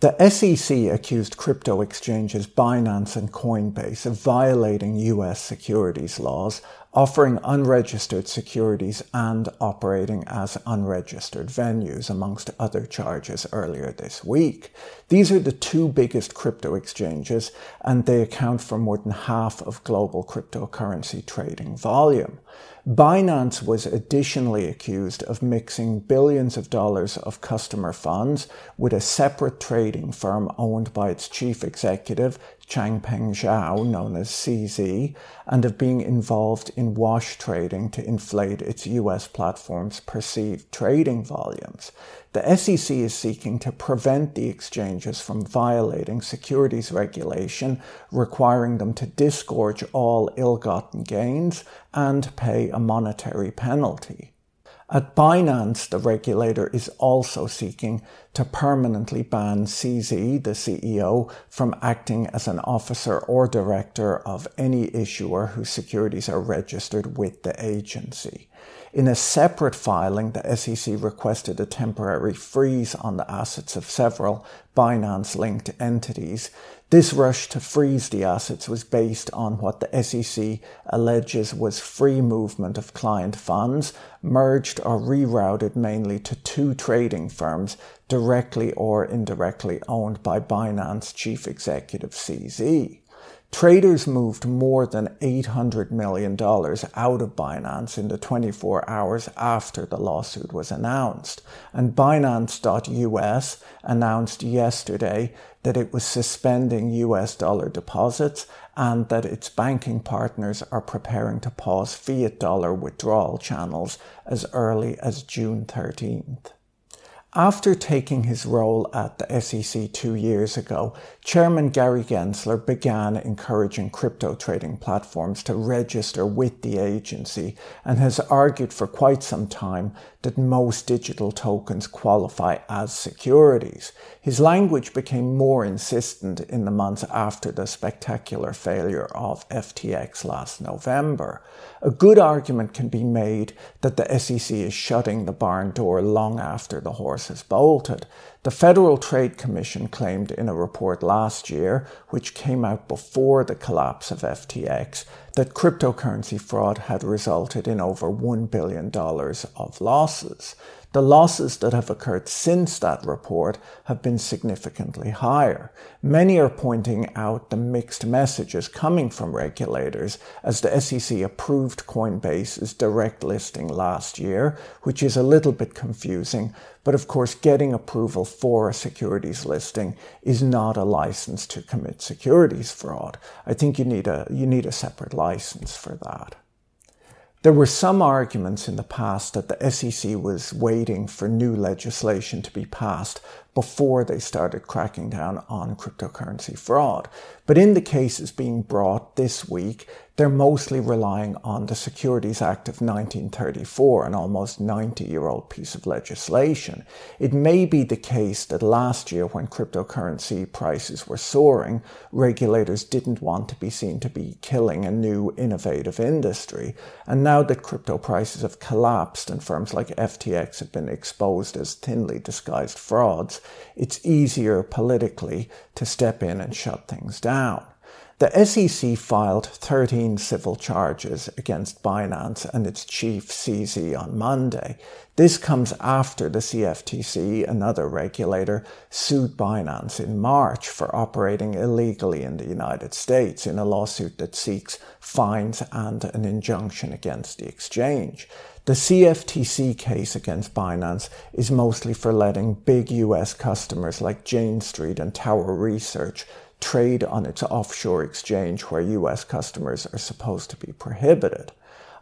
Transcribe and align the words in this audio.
The 0.00 0.30
SEC 0.30 0.90
accused 0.90 1.36
crypto 1.36 1.82
exchanges 1.82 2.46
Binance 2.46 3.16
and 3.16 3.30
Coinbase 3.30 4.06
of 4.06 4.18
violating 4.18 4.96
US 4.96 5.42
securities 5.42 6.18
laws, 6.18 6.62
offering 6.92 7.38
unregistered 7.44 8.26
securities 8.26 9.02
and 9.14 9.48
operating 9.60 10.24
as 10.26 10.58
unregistered 10.66 11.46
venues, 11.46 12.10
amongst 12.10 12.50
other 12.58 12.84
charges 12.84 13.46
earlier 13.52 13.92
this 13.92 14.24
week. 14.24 14.72
These 15.08 15.30
are 15.30 15.38
the 15.38 15.52
two 15.52 15.88
biggest 15.88 16.34
crypto 16.34 16.74
exchanges, 16.74 17.52
and 17.82 18.06
they 18.06 18.22
account 18.22 18.60
for 18.60 18.76
more 18.76 18.98
than 18.98 19.12
half 19.12 19.62
of 19.62 19.84
global 19.84 20.24
cryptocurrency 20.24 21.24
trading 21.24 21.76
volume. 21.76 22.40
Binance 22.88 23.62
was 23.62 23.86
additionally 23.86 24.66
accused 24.66 25.22
of 25.24 25.42
mixing 25.42 26.00
billions 26.00 26.56
of 26.56 26.70
dollars 26.70 27.18
of 27.18 27.40
customer 27.40 27.92
funds 27.92 28.48
with 28.78 28.92
a 28.92 29.00
separate 29.00 29.60
trading 29.60 30.12
firm 30.12 30.50
owned 30.56 30.92
by 30.92 31.10
its 31.10 31.28
chief 31.28 31.62
executive, 31.62 32.38
Changpeng 32.70 33.34
Zhao, 33.34 33.84
known 33.84 34.14
as 34.14 34.30
CZ, 34.30 35.14
and 35.46 35.64
of 35.64 35.76
being 35.76 36.00
involved 36.00 36.70
in 36.76 36.94
wash 36.94 37.36
trading 37.36 37.90
to 37.90 38.06
inflate 38.06 38.62
its 38.62 38.86
US 38.86 39.26
platform's 39.26 39.98
perceived 39.98 40.70
trading 40.70 41.24
volumes. 41.24 41.90
The 42.32 42.56
SEC 42.56 42.96
is 42.96 43.12
seeking 43.12 43.58
to 43.58 43.72
prevent 43.72 44.36
the 44.36 44.48
exchanges 44.48 45.20
from 45.20 45.44
violating 45.44 46.22
securities 46.22 46.92
regulation, 46.92 47.82
requiring 48.12 48.78
them 48.78 48.94
to 48.94 49.06
disgorge 49.06 49.82
all 49.92 50.30
ill 50.36 50.56
gotten 50.56 51.02
gains 51.02 51.64
and 51.92 52.34
pay 52.36 52.70
a 52.70 52.78
monetary 52.78 53.50
penalty. 53.50 54.32
At 54.92 55.14
Binance, 55.14 55.88
the 55.88 55.98
regulator 55.98 56.66
is 56.66 56.88
also 56.98 57.46
seeking 57.46 58.02
to 58.34 58.44
permanently 58.44 59.22
ban 59.22 59.66
CZ, 59.66 60.42
the 60.42 60.50
CEO, 60.50 61.32
from 61.48 61.76
acting 61.80 62.26
as 62.28 62.48
an 62.48 62.58
officer 62.60 63.20
or 63.20 63.46
director 63.46 64.18
of 64.18 64.48
any 64.58 64.92
issuer 64.92 65.46
whose 65.46 65.70
securities 65.70 66.28
are 66.28 66.40
registered 66.40 67.16
with 67.16 67.44
the 67.44 67.54
agency. 67.64 68.48
In 68.92 69.06
a 69.06 69.14
separate 69.14 69.76
filing, 69.76 70.32
the 70.32 70.56
SEC 70.56 70.96
requested 70.98 71.60
a 71.60 71.66
temporary 71.66 72.34
freeze 72.34 72.96
on 72.96 73.16
the 73.16 73.30
assets 73.30 73.76
of 73.76 73.84
several 73.84 74.44
Binance 74.76 75.36
linked 75.36 75.70
entities. 75.78 76.50
This 76.90 77.12
rush 77.12 77.48
to 77.50 77.60
freeze 77.60 78.08
the 78.08 78.24
assets 78.24 78.68
was 78.68 78.82
based 78.82 79.30
on 79.32 79.58
what 79.58 79.78
the 79.78 80.02
SEC 80.02 80.58
alleges 80.86 81.54
was 81.54 81.78
free 81.78 82.20
movement 82.20 82.76
of 82.76 82.94
client 82.94 83.36
funds, 83.36 83.92
merged 84.22 84.80
or 84.80 84.98
rerouted 84.98 85.76
mainly 85.76 86.18
to 86.18 86.34
two 86.34 86.74
trading 86.74 87.28
firms 87.28 87.76
directly 88.08 88.72
or 88.72 89.04
indirectly 89.04 89.80
owned 89.86 90.20
by 90.24 90.40
Binance 90.40 91.14
chief 91.14 91.46
executive 91.46 92.10
CZ. 92.10 92.99
Traders 93.52 94.06
moved 94.06 94.46
more 94.46 94.86
than 94.86 95.08
$800 95.20 95.90
million 95.90 96.32
out 96.34 97.20
of 97.20 97.36
Binance 97.36 97.98
in 97.98 98.08
the 98.08 98.16
24 98.16 98.88
hours 98.88 99.28
after 99.36 99.84
the 99.84 99.98
lawsuit 99.98 100.52
was 100.52 100.70
announced. 100.70 101.42
And 101.72 101.94
Binance.us 101.94 103.62
announced 103.82 104.42
yesterday 104.42 105.34
that 105.64 105.76
it 105.76 105.92
was 105.92 106.04
suspending 106.04 106.90
US 106.90 107.34
dollar 107.34 107.68
deposits 107.68 108.46
and 108.76 109.08
that 109.08 109.26
its 109.26 109.48
banking 109.50 110.00
partners 110.00 110.62
are 110.70 110.80
preparing 110.80 111.40
to 111.40 111.50
pause 111.50 111.94
fiat 111.94 112.38
dollar 112.38 112.72
withdrawal 112.72 113.36
channels 113.36 113.98
as 114.24 114.46
early 114.52 114.98
as 115.00 115.22
June 115.22 115.66
13th. 115.66 116.52
After 117.36 117.76
taking 117.76 118.24
his 118.24 118.44
role 118.44 118.90
at 118.92 119.18
the 119.18 119.40
SEC 119.40 119.92
two 119.92 120.16
years 120.16 120.56
ago, 120.56 120.94
Chairman 121.22 121.68
Gary 121.68 122.02
Gensler 122.02 122.56
began 122.56 123.16
encouraging 123.16 123.90
crypto 123.90 124.34
trading 124.34 124.76
platforms 124.78 125.44
to 125.44 125.54
register 125.54 126.26
with 126.26 126.62
the 126.62 126.78
agency 126.78 127.54
and 127.84 128.00
has 128.00 128.18
argued 128.18 128.72
for 128.72 128.88
quite 128.88 129.22
some 129.22 129.46
time 129.46 129.92
that 130.22 130.36
most 130.36 130.86
digital 130.86 131.32
tokens 131.32 131.86
qualify 131.86 132.58
as 132.68 132.92
securities. 132.92 133.92
His 134.20 134.38
language 134.38 134.92
became 134.92 135.36
more 135.36 135.64
insistent 135.64 136.40
in 136.40 136.66
the 136.66 136.70
months 136.70 137.04
after 137.04 137.50
the 137.50 137.66
spectacular 137.66 138.52
failure 138.52 139.06
of 139.14 139.48
FTX 139.48 140.24
last 140.24 140.60
November. 140.60 141.42
A 141.80 141.90
good 141.90 142.18
argument 142.18 142.74
can 142.74 142.88
be 142.88 143.02
made 143.02 143.54
that 143.80 143.96
the 143.96 144.18
SEC 144.18 144.54
is 144.54 144.74
shutting 144.74 145.24
the 145.24 145.32
barn 145.32 145.70
door 145.70 146.02
long 146.02 146.38
after 146.38 146.80
the 146.80 146.92
horse 146.92 147.28
has 147.28 147.42
bolted. 147.42 148.06
The 148.42 148.50
Federal 148.50 148.96
Trade 148.96 149.36
Commission 149.36 149.88
claimed 149.88 150.30
in 150.30 150.48
a 150.48 150.54
report 150.54 151.02
last 151.02 151.50
year, 151.50 151.86
which 152.08 152.32
came 152.32 152.64
out 152.64 152.88
before 152.88 153.44
the 153.44 153.54
collapse 153.54 154.10
of 154.10 154.22
FTX, 154.22 155.04
that 155.34 155.52
cryptocurrency 155.52 156.40
fraud 156.40 156.78
had 156.78 157.04
resulted 157.04 157.68
in 157.68 157.82
over 157.82 158.10
$1 158.10 158.50
billion 158.50 158.90
of 158.94 159.80
losses. 159.82 160.56
The 160.92 161.02
losses 161.02 161.58
that 161.58 161.72
have 161.72 161.88
occurred 161.88 162.28
since 162.28 162.80
that 162.80 163.06
report 163.06 163.58
have 163.84 164.02
been 164.02 164.18
significantly 164.18 165.10
higher. 165.10 165.70
Many 166.02 166.40
are 166.40 166.48
pointing 166.48 167.14
out 167.14 167.50
the 167.50 167.56
mixed 167.56 168.04
messages 168.04 168.66
coming 168.66 169.08
from 169.08 169.36
regulators 169.36 170.18
as 170.42 170.60
the 170.60 170.80
SEC 170.80 171.20
approved 171.20 171.86
Coinbase's 171.86 172.74
direct 172.74 173.22
listing 173.22 173.68
last 173.68 174.18
year, 174.18 174.58
which 174.82 175.00
is 175.00 175.16
a 175.16 175.22
little 175.22 175.52
bit 175.52 175.74
confusing, 175.74 176.52
but 176.82 176.94
of 176.94 177.06
course, 177.06 177.34
getting 177.34 177.72
approval 177.72 178.24
for 178.24 178.68
a 178.68 178.74
securities 178.74 179.44
listing 179.44 179.96
is 180.22 180.42
not 180.42 180.76
a 180.76 180.84
license 180.84 181.46
to 181.48 181.62
commit 181.62 182.00
securities 182.00 182.72
fraud. 182.72 183.18
I 183.46 183.54
think 183.54 183.78
you 183.78 183.84
need 183.84 184.06
a, 184.06 184.26
you 184.30 184.46
need 184.46 184.66
a 184.66 184.72
separate 184.72 185.12
license 185.12 185.76
for 185.76 185.98
that. 186.02 186.36
There 187.42 187.54
were 187.54 187.64
some 187.64 188.02
arguments 188.02 188.68
in 188.68 188.76
the 188.76 188.82
past 188.82 189.32
that 189.32 189.48
the 189.48 189.70
SEC 189.70 190.14
was 190.16 190.52
waiting 190.52 191.06
for 191.06 191.26
new 191.26 191.56
legislation 191.56 192.42
to 192.42 192.52
be 192.52 192.66
passed 192.66 193.22
before 193.54 194.04
they 194.04 194.18
started 194.18 194.66
cracking 194.66 195.08
down 195.08 195.42
on 195.48 195.74
cryptocurrency 195.74 196.58
fraud. 196.58 197.08
But 197.46 197.56
in 197.56 197.72
the 197.72 197.80
cases 197.80 198.30
being 198.30 198.60
brought 198.60 199.16
this 199.16 199.48
week, 199.48 199.88
they're 200.20 200.28
mostly 200.28 200.80
relying 200.80 201.34
on 201.42 201.64
the 201.64 201.74
Securities 201.74 202.42
Act 202.42 202.68
of 202.68 202.82
1934, 202.82 204.04
an 204.04 204.14
almost 204.14 204.60
90 204.60 205.02
year 205.04 205.26
old 205.26 205.48
piece 205.48 205.74
of 205.74 205.86
legislation. 205.86 206.84
It 207.18 207.32
may 207.32 207.64
be 207.64 207.84
the 207.84 207.96
case 207.96 208.44
that 208.44 208.62
last 208.62 209.10
year, 209.10 209.24
when 209.24 209.46
cryptocurrency 209.46 210.52
prices 210.52 211.06
were 211.06 211.16
soaring, 211.16 211.82
regulators 212.12 212.84
didn't 212.84 213.22
want 213.22 213.48
to 213.48 213.54
be 213.54 213.70
seen 213.70 213.98
to 214.00 214.10
be 214.10 214.36
killing 214.42 214.84
a 214.84 214.90
new 214.90 215.32
innovative 215.38 215.98
industry. 215.98 216.74
And 217.06 217.24
now 217.24 217.42
that 217.44 217.62
crypto 217.62 217.96
prices 217.96 218.42
have 218.42 218.60
collapsed 218.60 219.30
and 219.30 219.42
firms 219.42 219.72
like 219.72 219.88
FTX 219.96 220.58
have 220.58 220.70
been 220.70 220.90
exposed 220.90 221.56
as 221.56 221.72
thinly 221.72 222.18
disguised 222.18 222.78
frauds, 222.78 223.40
it's 223.74 224.04
easier 224.04 224.62
politically 224.62 225.48
to 225.76 225.86
step 225.86 226.22
in 226.22 226.42
and 226.42 226.54
shut 226.54 226.88
things 226.88 227.22
down. 227.22 227.64
The 228.20 228.44
SEC 228.44 228.98
filed 228.98 229.46
13 229.46 230.18
civil 230.18 230.54
charges 230.54 231.30
against 231.38 231.82
Binance 231.82 232.44
and 232.52 232.66
its 232.66 232.84
chief 232.84 233.28
CZ 233.28 233.98
on 233.98 234.18
Monday. 234.18 234.76
This 235.16 235.38
comes 235.38 235.72
after 235.80 236.28
the 236.28 236.40
CFTC, 236.40 237.48
another 237.48 237.88
regulator, 237.88 238.62
sued 238.90 239.38
Binance 239.38 239.98
in 239.98 240.18
March 240.18 240.68
for 240.68 240.94
operating 240.94 241.54
illegally 241.54 242.22
in 242.22 242.36
the 242.36 242.44
United 242.44 242.92
States 242.92 243.46
in 243.46 243.58
a 243.58 243.64
lawsuit 243.64 244.18
that 244.18 244.36
seeks 244.36 244.78
fines 245.00 245.62
and 245.72 246.04
an 246.04 246.26
injunction 246.26 246.92
against 246.92 247.38
the 247.38 247.48
exchange. 247.48 248.28
The 248.66 248.74
CFTC 248.74 249.78
case 249.78 250.14
against 250.14 250.52
Binance 250.52 251.08
is 251.32 251.50
mostly 251.50 251.94
for 251.94 252.12
letting 252.12 252.52
big 252.52 252.90
US 252.90 253.32
customers 253.32 254.02
like 254.02 254.26
Jane 254.26 254.60
Street 254.60 255.00
and 255.00 255.14
Tower 255.14 255.54
Research 255.54 256.26
trade 256.60 257.02
on 257.04 257.26
its 257.26 257.42
offshore 257.42 258.04
exchange 258.04 258.62
where 258.62 258.80
US 258.80 259.24
customers 259.24 259.86
are 259.86 259.98
supposed 259.98 260.50
to 260.50 260.56
be 260.56 260.72
prohibited. 260.72 261.52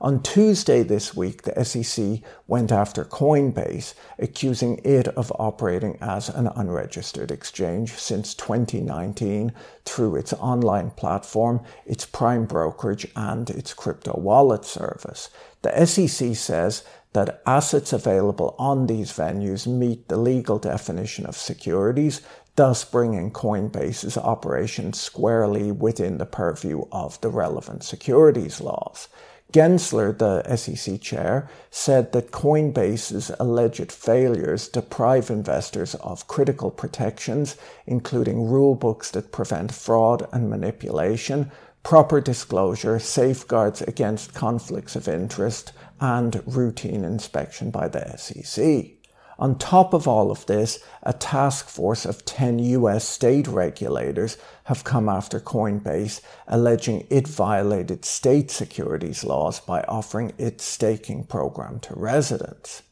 On 0.01 0.23
Tuesday 0.23 0.85
this 0.85 1.17
week, 1.17 1.43
the 1.43 1.65
SEC 1.65 2.21
went 2.47 2.71
after 2.71 3.05
Coinbase, 3.05 3.95
accusing 4.17 4.81
it 4.85 5.09
of 5.09 5.33
operating 5.41 5.99
as 6.01 6.29
an 6.29 6.47
unregistered 6.55 7.33
exchange 7.33 7.95
since 7.95 8.33
2019 8.35 9.53
through 9.85 10.15
its 10.15 10.33
online 10.35 10.91
platform, 10.91 11.61
its 11.85 12.07
prime 12.07 12.45
brokerage, 12.47 13.09
and 13.17 13.51
its 13.51 13.75
crypto 13.75 14.17
wallet 14.17 14.65
service. 14.65 15.31
The 15.63 15.85
SEC 15.85 16.37
says 16.37 16.85
that 17.13 17.43
assets 17.45 17.93
available 17.93 18.55
on 18.57 18.87
these 18.87 19.13
venues 19.13 19.67
meet 19.67 20.07
the 20.07 20.17
legal 20.17 20.61
definition 20.61 21.27
of 21.27 21.37
securities, 21.37 22.21
thus 22.59 22.85
bringing 22.85 23.31
Coinbase's 23.31 24.19
operations 24.19 25.01
squarely 25.01 25.71
within 25.71 26.19
the 26.19 26.27
purview 26.27 26.83
of 26.91 27.21
the 27.21 27.29
relevant 27.29 27.85
securities 27.85 28.61
laws. 28.61 29.07
Gensler, 29.53 30.19
the 30.19 30.43
SEC 30.57 31.01
chair, 31.01 31.49
said 31.71 32.11
that 32.11 32.33
Coinbase's 32.33 33.31
alleged 33.39 33.93
failures 33.93 34.67
deprive 34.67 35.31
investors 35.31 35.95
of 36.01 36.27
critical 36.27 36.73
protections, 36.73 37.57
including 37.87 38.39
rulebooks 38.39 39.13
that 39.13 39.31
prevent 39.31 39.73
fraud 39.73 40.27
and 40.33 40.51
manipulation, 40.51 41.53
proper 41.85 42.21
disclosure, 42.21 42.99
safeguards 42.99 43.83
against 43.83 44.35
conflicts 44.35 44.97
of 44.97 45.07
interest, 45.07 45.71
and 46.01 46.43
routine 46.45 47.05
inspection 47.05 47.71
by 47.71 47.87
the 47.87 48.17
SEC. 48.17 48.98
On 49.39 49.57
top 49.57 49.95
of 49.95 50.09
all 50.09 50.33
of 50.33 50.47
this, 50.47 50.81
a 51.05 51.13
task 51.13 51.69
force 51.69 52.05
of 52.05 52.25
10 52.25 52.59
US 52.59 53.07
state 53.07 53.47
regulators 53.47 54.37
have 54.65 54.83
come 54.83 55.09
after 55.09 55.39
Coinbase, 55.39 56.21
alleging 56.49 57.07
it 57.09 57.29
violated 57.29 58.05
state 58.05 58.51
securities 58.51 59.23
laws 59.23 59.61
by 59.61 59.83
offering 59.83 60.33
its 60.39 60.65
staking 60.65 61.23
program 61.23 61.79
to 61.81 61.95
residents. 61.95 62.83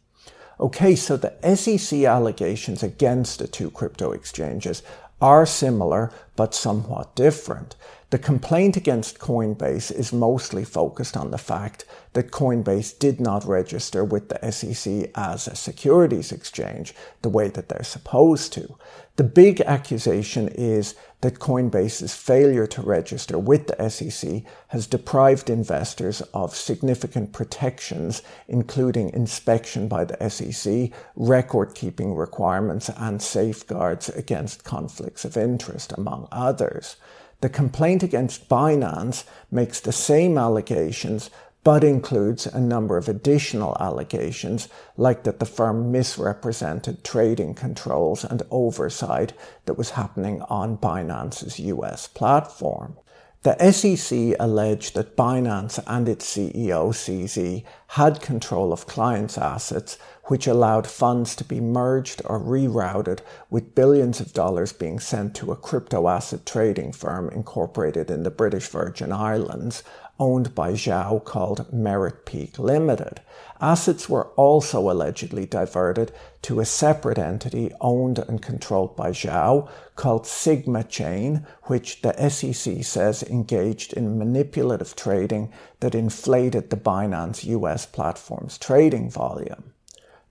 Okay, 0.61 0.95
so 0.95 1.17
the 1.17 1.35
SEC 1.57 2.05
allegations 2.05 2.83
against 2.83 3.41
the 3.41 3.49
two 3.49 3.71
crypto 3.71 4.13
exchanges 4.13 4.83
are 5.21 5.47
similar 5.47 6.13
but 6.37 6.55
somewhat 6.55 7.17
different. 7.17 7.75
The 8.11 8.19
complaint 8.19 8.77
against 8.77 9.19
Coinbase 9.19 9.91
is 9.91 10.13
mostly 10.13 10.65
focused 10.65 11.17
on 11.17 11.33
the 11.33 11.39
fact 11.39 11.85
that 12.13 12.31
Coinbase 12.31 12.97
did 12.97 13.21
not 13.21 13.45
register 13.45 14.05
with 14.05 14.29
the 14.29 14.53
SEC 14.53 15.11
as 15.17 15.49
a 15.49 15.57
securities 15.57 16.31
exchange 16.31 16.95
the 17.23 17.29
way 17.29 17.49
that 17.49 17.69
they're 17.69 17.83
supposed 17.83 18.53
to. 18.53 18.77
The 19.17 19.25
big 19.25 19.61
accusation 19.63 20.49
is 20.49 20.95
that 21.23 21.39
Coinbase's 21.39 22.15
failure 22.15 22.67
to 22.67 22.83
register 22.83 23.39
with 23.39 23.67
the 23.67 23.89
SEC 23.89 24.43
has 24.69 24.87
deprived 24.87 25.49
investors 25.49 26.21
of 26.35 26.55
significant 26.55 27.33
protections, 27.33 28.23
including 28.47 29.11
inspection 29.15 29.89
by 29.89 30.05
the 30.05 30.31
SEC, 30.31 30.91
record 31.17 31.75
keeping 31.75 32.15
requirements, 32.15 32.91
and 32.97 33.21
safeguards 33.21 34.11
against 34.11 34.65
conflicts 34.65 35.25
of 35.25 35.37
interest, 35.37 35.93
among 35.97 36.26
others. 36.31 36.97
The 37.41 37.49
complaint 37.49 38.03
against 38.03 38.49
Binance 38.49 39.25
makes 39.51 39.81
the 39.81 39.93
same 39.93 40.39
allegations 40.39 41.31
but 41.67 41.83
includes 41.83 42.47
a 42.47 42.61
number 42.61 42.97
of 42.97 43.09
additional 43.09 43.77
allegations, 43.81 44.69
like 44.97 45.25
that 45.25 45.41
the 45.41 45.45
firm 45.45 45.91
misrepresented 45.91 47.03
trading 47.03 47.55
controls 47.55 48.25
and 48.25 48.41
oversight 48.53 49.33
that 49.65 49.75
was 49.75 49.91
happening 49.91 50.41
on 50.43 50.79
Binance's 50.79 51.59
US 51.59 52.07
platform. 52.07 52.97
The 53.43 53.71
SEC 53.71 54.35
alleged 54.41 54.95
that 54.95 55.17
Binance 55.17 55.79
and 55.87 56.09
its 56.09 56.27
CEO, 56.37 56.91
CZ, 56.91 57.63
had 57.89 58.21
control 58.21 58.73
of 58.73 58.87
clients' 58.87 59.39
assets, 59.39 59.99
which 60.25 60.49
allowed 60.49 60.87
funds 60.87 61.37
to 61.37 61.45
be 61.45 61.61
merged 61.61 62.23
or 62.25 62.41
rerouted, 62.41 63.21
with 63.49 63.75
billions 63.77 64.19
of 64.19 64.33
dollars 64.33 64.73
being 64.73 64.99
sent 64.99 65.37
to 65.37 65.53
a 65.53 65.57
crypto 65.57 66.09
asset 66.09 66.45
trading 66.45 66.93
firm 66.93 67.29
incorporated 67.29 68.11
in 68.11 68.25
the 68.25 68.31
British 68.31 68.67
Virgin 68.67 69.13
Islands, 69.13 69.85
owned 70.19 70.55
by 70.55 70.73
Zhao 70.73 71.23
called 71.23 71.71
Meritpeak 71.73 72.59
Limited. 72.59 73.21
Assets 73.61 74.09
were 74.09 74.29
also 74.37 74.91
allegedly 74.91 75.47
diverted 75.47 76.13
to 76.43 76.61
a 76.61 76.67
separate 76.67 77.19
entity 77.19 77.73
owned 77.81 78.19
and 78.19 78.43
controlled 78.43 78.97
by 78.97 79.11
Zhao 79.11 79.69
called 79.95 80.27
Sigma 80.27 80.85
Chain, 80.85 81.47
which 81.65 82.03
the 82.03 82.29
SEC 82.29 82.85
says 82.85 83.23
engaged 83.23 83.93
in 83.95 84.19
manipulative 84.19 84.95
trading 84.95 85.51
that 85.81 85.95
inflated 85.95 86.71
the 86.71 86.77
Binance 86.77 87.45
US 87.45 87.87
platform's 87.87 88.59
trading 88.59 89.11
volume. 89.11 89.73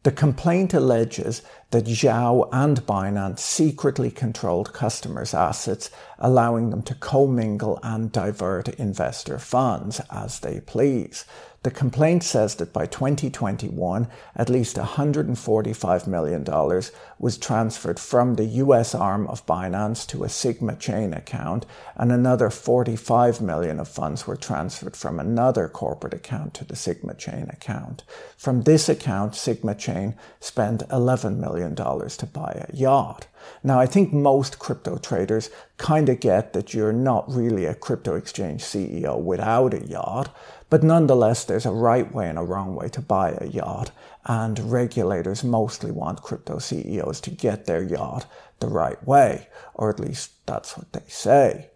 The 0.03 0.11
complaint 0.11 0.75
alleges 0.75 1.41
that 1.71 1.85
Zhao 1.85 2.47
and 2.51 2.81
Binance 2.85 3.39
secretly 3.39 4.11
controlled 4.11 4.73
customers' 4.73 5.33
assets, 5.33 5.89
allowing 6.19 6.69
them 6.69 6.81
to 6.83 6.95
commingle 6.95 7.79
and 7.83 8.11
divert 8.11 8.69
investor 8.69 9.39
funds 9.39 9.99
as 10.09 10.39
they 10.39 10.61
please. 10.61 11.25
The 11.65 11.71
complaint 11.71 12.23
says 12.23 12.53
that 12.57 12.71
by 12.71 12.85
2021, 12.85 14.07
at 14.35 14.49
least 14.51 14.75
$145 14.75 16.05
million 16.05 16.45
was 17.17 17.39
transferred 17.39 17.99
from 17.99 18.35
the 18.35 18.45
US 18.45 18.93
arm 18.93 19.25
of 19.25 19.47
Binance 19.47 20.07
to 20.09 20.23
a 20.23 20.29
Sigma 20.29 20.75
Chain 20.75 21.11
account, 21.11 21.65
and 21.95 22.11
another 22.11 22.51
45 22.51 23.41
million 23.41 23.79
of 23.79 23.87
funds 23.87 24.27
were 24.27 24.35
transferred 24.35 24.95
from 24.95 25.19
another 25.19 25.67
corporate 25.67 26.13
account 26.13 26.53
to 26.53 26.65
the 26.65 26.75
Sigma 26.75 27.15
Chain 27.15 27.47
account. 27.49 28.03
From 28.37 28.61
this 28.61 28.87
account, 28.87 29.33
Sigma 29.35 29.73
Chain 29.73 30.13
spent 30.39 30.87
$11 30.89 31.37
million 31.37 31.54
to 31.59 32.25
buy 32.25 32.65
a 32.67 32.75
yacht. 32.75 33.27
Now, 33.63 33.79
I 33.79 33.85
think 33.85 34.11
most 34.11 34.59
crypto 34.59 34.97
traders 34.97 35.49
kind 35.77 36.09
of 36.09 36.19
get 36.19 36.53
that 36.53 36.73
you're 36.73 36.93
not 36.93 37.31
really 37.31 37.65
a 37.65 37.75
crypto 37.75 38.15
exchange 38.15 38.63
CEO 38.63 39.19
without 39.19 39.73
a 39.73 39.85
yacht. 39.85 40.35
But 40.69 40.83
nonetheless, 40.83 41.43
there's 41.43 41.65
a 41.65 41.71
right 41.71 42.11
way 42.13 42.27
and 42.27 42.39
a 42.39 42.43
wrong 42.43 42.75
way 42.75 42.89
to 42.89 43.01
buy 43.01 43.31
a 43.31 43.45
yacht, 43.47 43.91
and 44.25 44.71
regulators 44.71 45.43
mostly 45.43 45.91
want 45.91 46.23
crypto 46.23 46.57
CEOs 46.57 47.21
to 47.21 47.29
get 47.29 47.65
their 47.65 47.83
yacht 47.83 48.25
the 48.59 48.67
right 48.67 49.01
way, 49.05 49.47
or 49.73 49.89
at 49.89 49.99
least 49.99 50.31
that's 50.45 50.77
what 50.77 50.91
they 50.91 51.03
say. 51.07 51.69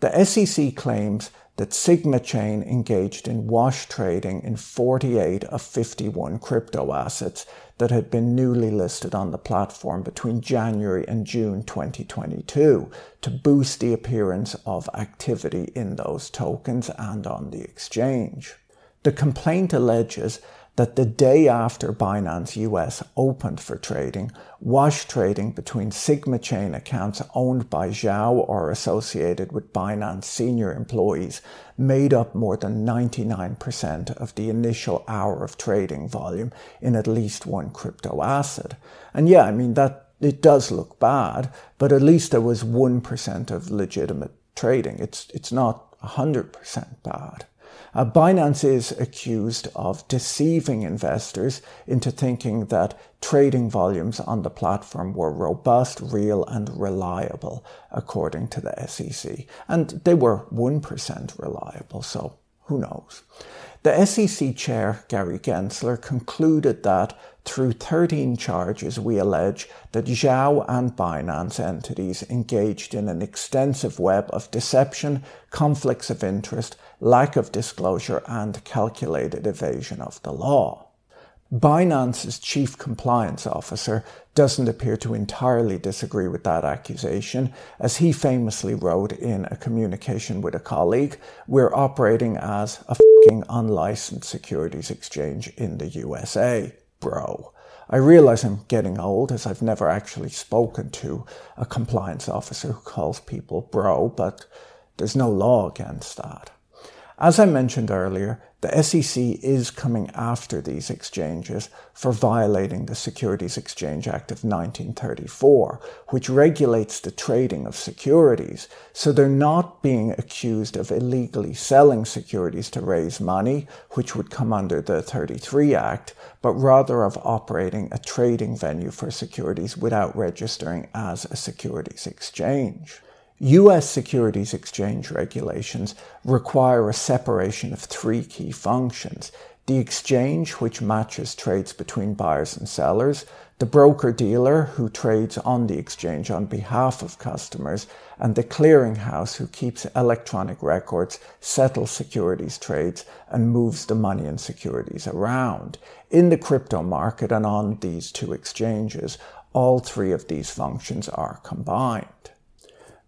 The 0.00 0.24
SEC 0.24 0.74
claims 0.74 1.30
that 1.56 1.72
Sigma 1.72 2.18
Chain 2.18 2.62
engaged 2.62 3.28
in 3.28 3.46
wash 3.46 3.86
trading 3.86 4.42
in 4.42 4.56
48 4.56 5.44
of 5.44 5.62
51 5.62 6.40
crypto 6.40 6.92
assets 6.92 7.46
that 7.78 7.90
had 7.90 8.10
been 8.10 8.34
newly 8.34 8.70
listed 8.70 9.14
on 9.14 9.30
the 9.30 9.38
platform 9.38 10.02
between 10.02 10.40
January 10.40 11.04
and 11.08 11.26
June 11.26 11.62
2022 11.62 12.90
to 13.20 13.30
boost 13.30 13.80
the 13.80 13.92
appearance 13.92 14.54
of 14.64 14.88
activity 14.94 15.72
in 15.74 15.96
those 15.96 16.30
tokens 16.30 16.90
and 16.98 17.26
on 17.26 17.50
the 17.50 17.60
exchange. 17.62 18.54
The 19.02 19.12
complaint 19.12 19.72
alleges 19.72 20.40
that 20.76 20.96
the 20.96 21.04
day 21.04 21.46
after 21.46 21.92
Binance 21.92 22.56
US 22.56 23.02
opened 23.16 23.60
for 23.60 23.76
trading, 23.76 24.32
wash 24.60 25.04
trading 25.06 25.52
between 25.52 25.92
Sigma 25.92 26.38
Chain 26.38 26.74
accounts 26.74 27.22
owned 27.34 27.70
by 27.70 27.90
Zhao 27.90 28.32
or 28.48 28.70
associated 28.70 29.52
with 29.52 29.72
Binance 29.72 30.24
senior 30.24 30.72
employees 30.72 31.42
made 31.78 32.12
up 32.12 32.34
more 32.34 32.56
than 32.56 32.84
99% 32.84 34.16
of 34.16 34.34
the 34.34 34.50
initial 34.50 35.04
hour 35.06 35.44
of 35.44 35.56
trading 35.56 36.08
volume 36.08 36.52
in 36.80 36.96
at 36.96 37.06
least 37.06 37.46
one 37.46 37.70
crypto 37.70 38.22
asset. 38.22 38.74
And 39.12 39.28
yeah, 39.28 39.42
I 39.42 39.52
mean, 39.52 39.74
that 39.74 40.08
it 40.20 40.42
does 40.42 40.72
look 40.72 40.98
bad, 40.98 41.52
but 41.78 41.92
at 41.92 42.02
least 42.02 42.30
there 42.30 42.40
was 42.40 42.64
1% 42.64 43.50
of 43.50 43.70
legitimate 43.70 44.32
trading. 44.56 44.98
It's, 44.98 45.28
it's 45.34 45.52
not 45.52 45.98
100% 46.00 47.02
bad. 47.02 47.46
Uh, 47.94 48.04
Binance 48.04 48.64
is 48.64 48.92
accused 48.92 49.68
of 49.74 50.06
deceiving 50.08 50.82
investors 50.82 51.62
into 51.86 52.10
thinking 52.10 52.66
that 52.66 52.98
trading 53.20 53.70
volumes 53.70 54.20
on 54.20 54.42
the 54.42 54.50
platform 54.50 55.14
were 55.14 55.32
robust, 55.32 56.00
real, 56.00 56.44
and 56.46 56.68
reliable, 56.78 57.64
according 57.90 58.48
to 58.48 58.60
the 58.60 58.86
SEC. 58.86 59.46
And 59.68 60.00
they 60.04 60.14
were 60.14 60.46
1% 60.52 61.38
reliable, 61.38 62.02
so 62.02 62.38
who 62.66 62.78
knows? 62.78 63.22
The 63.82 64.06
SEC 64.06 64.56
chair, 64.56 65.04
Gary 65.08 65.38
Gensler, 65.38 66.00
concluded 66.00 66.82
that 66.84 67.18
through 67.44 67.72
13 67.72 68.38
charges, 68.38 68.98
we 68.98 69.18
allege 69.18 69.68
that 69.92 70.06
Zhao 70.06 70.64
and 70.66 70.96
Binance 70.96 71.60
entities 71.60 72.22
engaged 72.30 72.94
in 72.94 73.10
an 73.10 73.20
extensive 73.20 73.98
web 73.98 74.30
of 74.30 74.50
deception, 74.50 75.22
conflicts 75.50 76.08
of 76.08 76.24
interest, 76.24 76.76
lack 77.04 77.36
of 77.36 77.52
disclosure, 77.52 78.22
and 78.26 78.64
calculated 78.64 79.46
evasion 79.46 80.00
of 80.00 80.22
the 80.22 80.32
law. 80.32 80.88
Binance's 81.52 82.38
chief 82.38 82.78
compliance 82.78 83.46
officer 83.46 84.02
doesn't 84.34 84.70
appear 84.70 84.96
to 84.96 85.12
entirely 85.12 85.76
disagree 85.76 86.28
with 86.28 86.44
that 86.44 86.64
accusation, 86.64 87.52
as 87.78 87.98
he 87.98 88.10
famously 88.10 88.74
wrote 88.74 89.12
in 89.12 89.44
a 89.50 89.56
communication 89.56 90.40
with 90.40 90.54
a 90.54 90.58
colleague, 90.58 91.18
we're 91.46 91.74
operating 91.74 92.38
as 92.38 92.82
a 92.88 92.94
fucking 92.94 93.44
unlicensed 93.50 94.28
securities 94.28 94.90
exchange 94.90 95.48
in 95.58 95.76
the 95.76 95.88
USA, 95.88 96.72
bro. 97.00 97.52
I 97.90 97.98
realize 97.98 98.44
I'm 98.44 98.64
getting 98.68 98.98
old 98.98 99.30
as 99.30 99.46
I've 99.46 99.60
never 99.60 99.90
actually 99.90 100.30
spoken 100.30 100.88
to 100.92 101.26
a 101.58 101.66
compliance 101.66 102.30
officer 102.30 102.68
who 102.72 102.80
calls 102.80 103.20
people 103.20 103.68
bro, 103.70 104.08
but 104.08 104.46
there's 104.96 105.14
no 105.14 105.28
law 105.28 105.68
against 105.68 106.16
that. 106.16 106.50
As 107.18 107.38
I 107.38 107.44
mentioned 107.46 107.92
earlier, 107.92 108.42
the 108.60 108.82
SEC 108.82 109.22
is 109.40 109.70
coming 109.70 110.10
after 110.14 110.60
these 110.60 110.90
exchanges 110.90 111.68
for 111.92 112.10
violating 112.10 112.86
the 112.86 112.96
Securities 112.96 113.56
Exchange 113.56 114.08
Act 114.08 114.32
of 114.32 114.42
1934, 114.42 115.80
which 116.08 116.28
regulates 116.28 116.98
the 116.98 117.12
trading 117.12 117.66
of 117.66 117.76
securities. 117.76 118.66
So 118.92 119.12
they're 119.12 119.28
not 119.28 119.80
being 119.80 120.10
accused 120.18 120.76
of 120.76 120.90
illegally 120.90 121.54
selling 121.54 122.04
securities 122.04 122.68
to 122.70 122.80
raise 122.80 123.20
money, 123.20 123.68
which 123.90 124.16
would 124.16 124.30
come 124.30 124.52
under 124.52 124.82
the 124.82 125.00
33 125.00 125.72
Act, 125.76 126.14
but 126.42 126.54
rather 126.54 127.04
of 127.04 127.16
operating 127.22 127.90
a 127.92 127.98
trading 127.98 128.56
venue 128.56 128.90
for 128.90 129.12
securities 129.12 129.76
without 129.76 130.16
registering 130.16 130.88
as 130.92 131.26
a 131.26 131.36
securities 131.36 132.08
exchange. 132.08 133.00
US 133.40 133.90
securities 133.90 134.54
exchange 134.54 135.10
regulations 135.10 135.96
require 136.24 136.88
a 136.88 136.94
separation 136.94 137.72
of 137.72 137.80
three 137.80 138.22
key 138.22 138.52
functions 138.52 139.32
the 139.66 139.78
exchange, 139.78 140.52
which 140.52 140.82
matches 140.82 141.34
trades 141.34 141.72
between 141.72 142.12
buyers 142.12 142.56
and 142.56 142.68
sellers, 142.68 143.24
the 143.58 143.66
broker 143.66 144.12
dealer, 144.12 144.64
who 144.64 144.90
trades 144.90 145.38
on 145.38 145.66
the 145.66 145.78
exchange 145.78 146.30
on 146.30 146.44
behalf 146.44 147.02
of 147.02 147.18
customers, 147.18 147.86
and 148.18 148.34
the 148.34 148.44
clearinghouse, 148.44 149.36
who 149.36 149.46
keeps 149.46 149.86
electronic 149.96 150.62
records, 150.62 151.18
settles 151.40 151.90
securities 151.90 152.58
trades, 152.58 153.06
and 153.28 153.50
moves 153.50 153.86
the 153.86 153.94
money 153.94 154.26
and 154.26 154.40
securities 154.40 155.06
around. 155.06 155.78
In 156.10 156.28
the 156.28 156.38
crypto 156.38 156.82
market 156.82 157.32
and 157.32 157.46
on 157.46 157.78
these 157.80 158.12
two 158.12 158.34
exchanges, 158.34 159.16
all 159.54 159.78
three 159.78 160.12
of 160.12 160.28
these 160.28 160.50
functions 160.50 161.08
are 161.08 161.40
combined. 161.42 162.33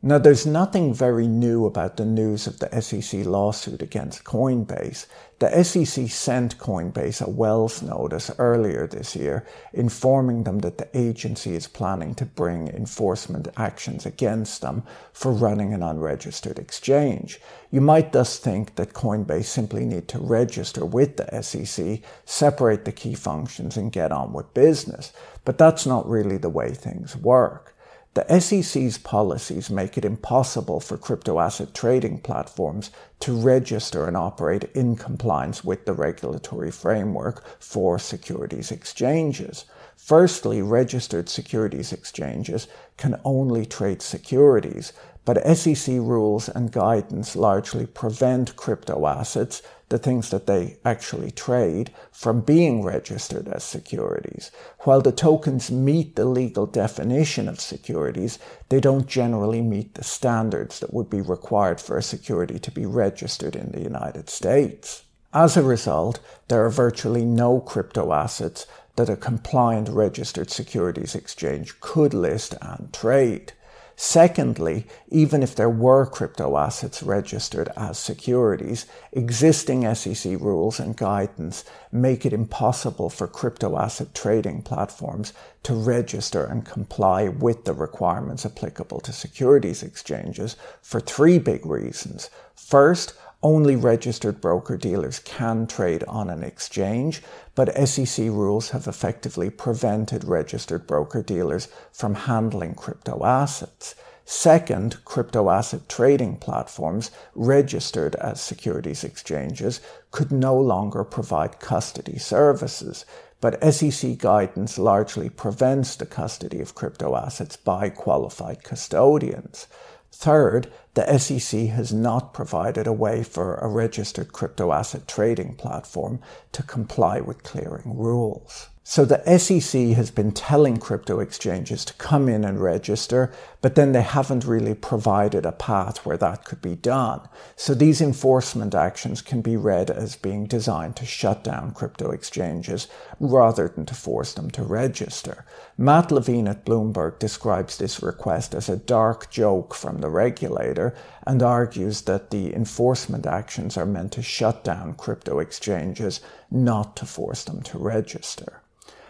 Now, 0.07 0.19
there's 0.19 0.47
nothing 0.47 0.95
very 0.95 1.27
new 1.27 1.67
about 1.67 1.97
the 1.97 2.05
news 2.05 2.47
of 2.47 2.61
the 2.61 2.81
SEC 2.81 3.27
lawsuit 3.27 3.83
against 3.83 4.23
Coinbase. 4.23 5.07
The 5.41 5.65
SEC 5.65 6.09
sent 6.09 6.59
Coinbase 6.59 7.21
a 7.21 7.29
Wells 7.29 7.83
notice 7.83 8.31
earlier 8.39 8.87
this 8.87 9.17
year, 9.17 9.45
informing 9.73 10.45
them 10.45 10.61
that 10.61 10.79
the 10.79 10.87
agency 10.97 11.57
is 11.57 11.67
planning 11.67 12.15
to 12.15 12.25
bring 12.25 12.69
enforcement 12.69 13.49
actions 13.57 14.07
against 14.07 14.63
them 14.63 14.85
for 15.13 15.33
running 15.33 15.75
an 15.75 15.83
unregistered 15.83 16.61
exchange. 16.61 17.41
You 17.73 17.81
might 17.81 18.13
thus 18.13 18.39
think 18.39 18.77
that 18.77 18.93
Coinbase 18.93 19.47
simply 19.47 19.85
need 19.85 20.07
to 20.07 20.21
register 20.21 20.87
with 20.87 21.17
the 21.17 21.43
SEC, 21.43 21.99
separate 22.25 22.85
the 22.85 22.93
key 22.93 23.15
functions, 23.17 23.77
and 23.77 23.91
get 23.91 24.13
on 24.13 24.33
with 24.33 24.55
business. 24.55 25.13
But 25.45 25.59
that's 25.59 25.85
not 25.85 26.09
really 26.09 26.37
the 26.37 26.49
way 26.49 26.75
things 26.75 27.17
work. 27.17 27.76
The 28.17 28.41
SEC's 28.41 28.97
policies 28.97 29.69
make 29.69 29.99
it 29.99 30.05
impossible 30.07 30.81
for 30.81 30.97
crypto 30.97 31.39
asset 31.39 31.75
trading 31.75 32.21
platforms 32.21 32.91
to 33.21 33.37
register 33.37 34.07
and 34.07 34.17
operate 34.17 34.71
in 34.75 34.97
compliance 34.97 35.63
with 35.63 35.85
the 35.85 35.93
regulatory 35.93 36.71
framework 36.71 37.45
for 37.61 37.99
securities 37.99 38.73
exchanges. 38.73 39.67
Firstly, 39.97 40.63
registered 40.63 41.29
securities 41.29 41.93
exchanges 41.93 42.69
can 42.97 43.21
only 43.23 43.67
trade 43.67 44.01
securities, 44.01 44.95
but 45.27 45.47
SEC 45.55 45.97
rules 45.97 46.49
and 46.49 46.73
guidance 46.73 47.37
largely 47.37 47.85
prevent 47.85 48.57
crypto 48.57 49.07
assets, 49.07 49.61
the 49.89 49.99
things 49.99 50.31
that 50.31 50.47
they 50.47 50.77
actually 50.85 51.31
trade, 51.31 51.93
from 52.11 52.41
being 52.41 52.83
registered 52.83 53.47
as 53.49 53.63
securities. 53.63 54.51
While 54.81 55.01
the 55.01 55.13
tokens 55.13 55.71
meet 55.71 56.17
the 56.17 56.25
legal 56.25 56.67
definition 56.67 57.49
of 57.49 57.61
securities, 57.61 58.39
they 58.69 58.81
don't 58.81 59.07
generally 59.07 59.63
meet 59.63 59.95
the 59.95 60.05
standards 60.05 60.81
that 60.81 60.93
would 60.93 61.09
be 61.09 61.21
required 61.21 61.81
for 61.81 61.97
a 61.97 62.03
security 62.03 62.59
to 62.59 62.71
be 62.71 62.85
registered 62.85 63.55
in 63.55 63.71
the 63.71 63.81
United 63.81 64.29
States. 64.29 65.05
As 65.33 65.57
a 65.57 65.63
result, 65.63 66.19
there 66.49 66.65
are 66.65 66.71
virtually 66.71 67.25
no 67.25 67.61
crypto 67.61 68.13
assets 68.13 68.67
that 68.97 69.11
a 69.11 69.17
compliant 69.17 69.89
registered 69.89 70.51
securities 70.51 71.15
exchange 71.15 71.79
could 71.81 72.15
list 72.15 72.55
and 72.63 72.93
trade. 72.93 73.53
Secondly, 73.99 74.87
even 75.09 75.43
if 75.43 75.55
there 75.55 75.71
were 75.71 76.05
crypto 76.05 76.59
assets 76.59 77.03
registered 77.03 77.71
as 77.79 77.99
securities, 77.99 78.85
existing 79.13 79.95
SEC 79.95 80.39
rules 80.39 80.79
and 80.79 80.99
guidance 80.99 81.65
make 81.91 82.27
it 82.27 82.35
impossible 82.35 83.09
for 83.09 83.27
crypto 83.27 83.79
asset 83.79 84.15
trading 84.15 84.61
platforms 84.61 85.33
to 85.63 85.73
register 85.73 86.45
and 86.45 86.67
comply 86.67 87.27
with 87.29 87.65
the 87.65 87.73
requirements 87.73 88.45
applicable 88.45 89.01
to 89.01 89.13
securities 89.13 89.83
exchanges 89.83 90.57
for 90.83 91.01
three 91.01 91.39
big 91.39 91.65
reasons. 91.65 92.29
First, 92.55 93.15
only 93.43 93.77
registered 93.77 94.41
broker 94.41 94.77
dealers 94.77 95.19
can 95.19 95.67
trade 95.67 96.03
on 96.09 96.31
an 96.31 96.43
exchange, 96.43 97.23
but 97.55 97.89
SEC 97.89 98.27
rules 98.27 98.71
have 98.71 98.87
effectively 98.87 99.51
prevented 99.51 100.25
registered 100.25 100.87
broker 100.87 101.23
dealers 101.23 101.69
from 101.93 102.15
handling 102.15 102.75
crypto 102.75 103.25
assets. 103.25 103.95
Second, 104.25 105.05
crypto 105.05 105.51
asset 105.51 105.89
trading 105.89 106.37
platforms 106.37 107.13
registered 107.37 108.17
as 108.17 108.41
securities 108.41 109.05
exchanges 109.05 109.81
could 110.11 110.33
no 110.33 110.57
longer 110.59 111.05
provide 111.05 111.61
custody 111.61 112.19
services, 112.19 113.05
but 113.41 113.63
SEC 113.73 114.19
guidance 114.19 114.79
largely 114.79 115.29
prevents 115.29 115.95
the 115.95 116.07
custody 116.07 116.61
of 116.61 116.75
crypto 116.75 117.15
assets 117.15 117.55
by 117.57 117.89
qualified 117.89 118.65
custodians. 118.65 119.69
Third, 120.19 120.73
the 120.95 121.19
SEC 121.19 121.67
has 121.69 121.93
not 121.93 122.33
provided 122.33 122.87
a 122.87 122.93
way 122.93 123.23
for 123.23 123.57
a 123.57 123.69
registered 123.69 124.33
crypto 124.33 124.73
asset 124.73 125.07
trading 125.07 125.57
platform 125.57 126.21
to 126.53 126.63
comply 126.63 127.21
with 127.21 127.43
clearing 127.43 127.99
rules. 127.99 128.71
So 128.89 129.05
the 129.05 129.21
SEC 129.37 129.97
has 129.97 130.13
been 130.13 130.31
telling 130.31 130.77
crypto 130.77 131.19
exchanges 131.19 131.85
to 131.87 131.95
come 131.95 132.29
in 132.29 132.45
and 132.45 132.61
register, 132.63 133.33
but 133.61 133.75
then 133.75 133.91
they 133.91 134.03
haven't 134.03 134.45
really 134.45 134.75
provided 134.75 135.45
a 135.45 135.51
path 135.51 136.07
where 136.07 136.17
that 136.19 136.45
could 136.45 136.63
be 136.63 136.77
done. 136.77 137.29
So 137.57 137.75
these 137.75 138.01
enforcement 138.01 138.77
actions 138.77 139.23
can 139.23 139.43
be 139.43 139.57
read 139.57 139.91
as 139.91 140.15
being 140.15 140.47
designed 140.47 140.95
to 140.97 141.05
shut 141.05 141.43
down 141.43 141.73
crypto 141.73 142.13
exchanges 142.13 142.87
rather 143.19 143.67
than 143.67 143.87
to 143.87 143.95
force 143.95 144.35
them 144.35 144.53
to 144.53 144.63
register. 144.63 145.45
Matt 145.77 146.13
Levine 146.13 146.47
at 146.47 146.65
Bloomberg 146.65 147.19
describes 147.19 147.79
this 147.79 148.05
request 148.05 148.55
as 148.55 148.69
a 148.69 148.77
dark 148.77 149.31
joke 149.31 149.75
from 149.75 149.99
the 149.99 150.11
regulator 150.11 150.95
and 151.27 151.43
argues 151.43 152.03
that 152.03 152.31
the 152.31 152.55
enforcement 152.55 153.27
actions 153.27 153.77
are 153.77 153.85
meant 153.85 154.13
to 154.13 154.23
shut 154.23 154.63
down 154.63 154.95
crypto 154.95 155.41
exchanges, 155.41 156.21
not 156.53 156.95
to 156.95 157.05
force 157.05 157.43
them 157.43 157.63
to 157.63 157.79
register. 157.79 158.63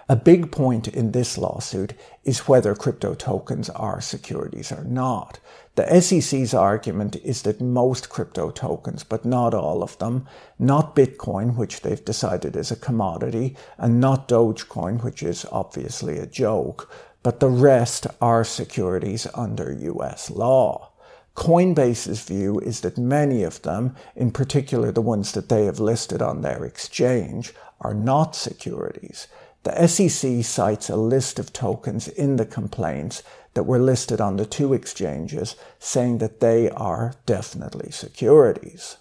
A 0.09 0.15
big 0.15 0.53
point 0.53 0.87
in 0.87 1.11
this 1.11 1.37
lawsuit 1.37 1.93
is 2.23 2.47
whether 2.47 2.77
crypto 2.77 3.15
tokens 3.15 3.69
are 3.71 4.01
securities 4.01 4.71
or 4.71 4.85
not. 4.85 5.41
The 5.75 6.01
SEC's 6.01 6.55
argument 6.55 7.17
is 7.25 7.43
that 7.43 7.61
most 7.61 8.09
crypto 8.09 8.53
tokens, 8.53 9.03
but 9.03 9.25
not 9.25 9.53
all 9.53 9.83
of 9.83 9.99
them, 9.99 10.29
not 10.61 10.95
Bitcoin, 10.95 11.57
which 11.57 11.81
they've 11.81 12.05
decided 12.05 12.55
is 12.55 12.71
a 12.71 12.77
commodity, 12.77 13.57
and 13.79 14.01
not 14.01 14.29
Dogecoin, 14.29 15.03
which 15.03 15.25
is 15.25 15.45
obviously 15.51 16.19
a 16.19 16.27
joke, 16.27 16.89
but 17.25 17.41
the 17.41 17.49
rest 17.49 18.07
are 18.21 18.45
securities 18.45 19.27
under 19.35 19.73
US 19.73 20.31
law. 20.31 20.93
Coinbase's 21.35 22.23
view 22.23 22.61
is 22.61 22.81
that 22.83 22.97
many 22.97 23.43
of 23.43 23.61
them, 23.63 23.97
in 24.15 24.31
particular 24.31 24.93
the 24.93 25.03
ones 25.03 25.33
that 25.33 25.49
they 25.49 25.65
have 25.65 25.81
listed 25.81 26.23
on 26.23 26.43
their 26.43 26.65
exchange, 26.65 27.53
are 27.81 27.93
not 27.93 28.37
securities. 28.37 29.27
The 29.67 29.89
SEC 29.89 30.45
cites 30.45 30.89
a 30.89 30.95
list 30.95 31.41
of 31.41 31.53
tokens 31.53 32.07
in 32.07 32.37
the 32.37 32.47
complaints 32.47 33.25
that 33.55 33.65
were 33.65 33.81
listed 33.81 34.21
on 34.21 34.37
the 34.37 34.47
two 34.47 34.73
exchanges, 34.73 35.57
saying 35.81 36.19
that 36.19 36.39
they 36.39 36.71
are 36.71 37.15
definitely 37.27 37.91
securities. 37.91 38.97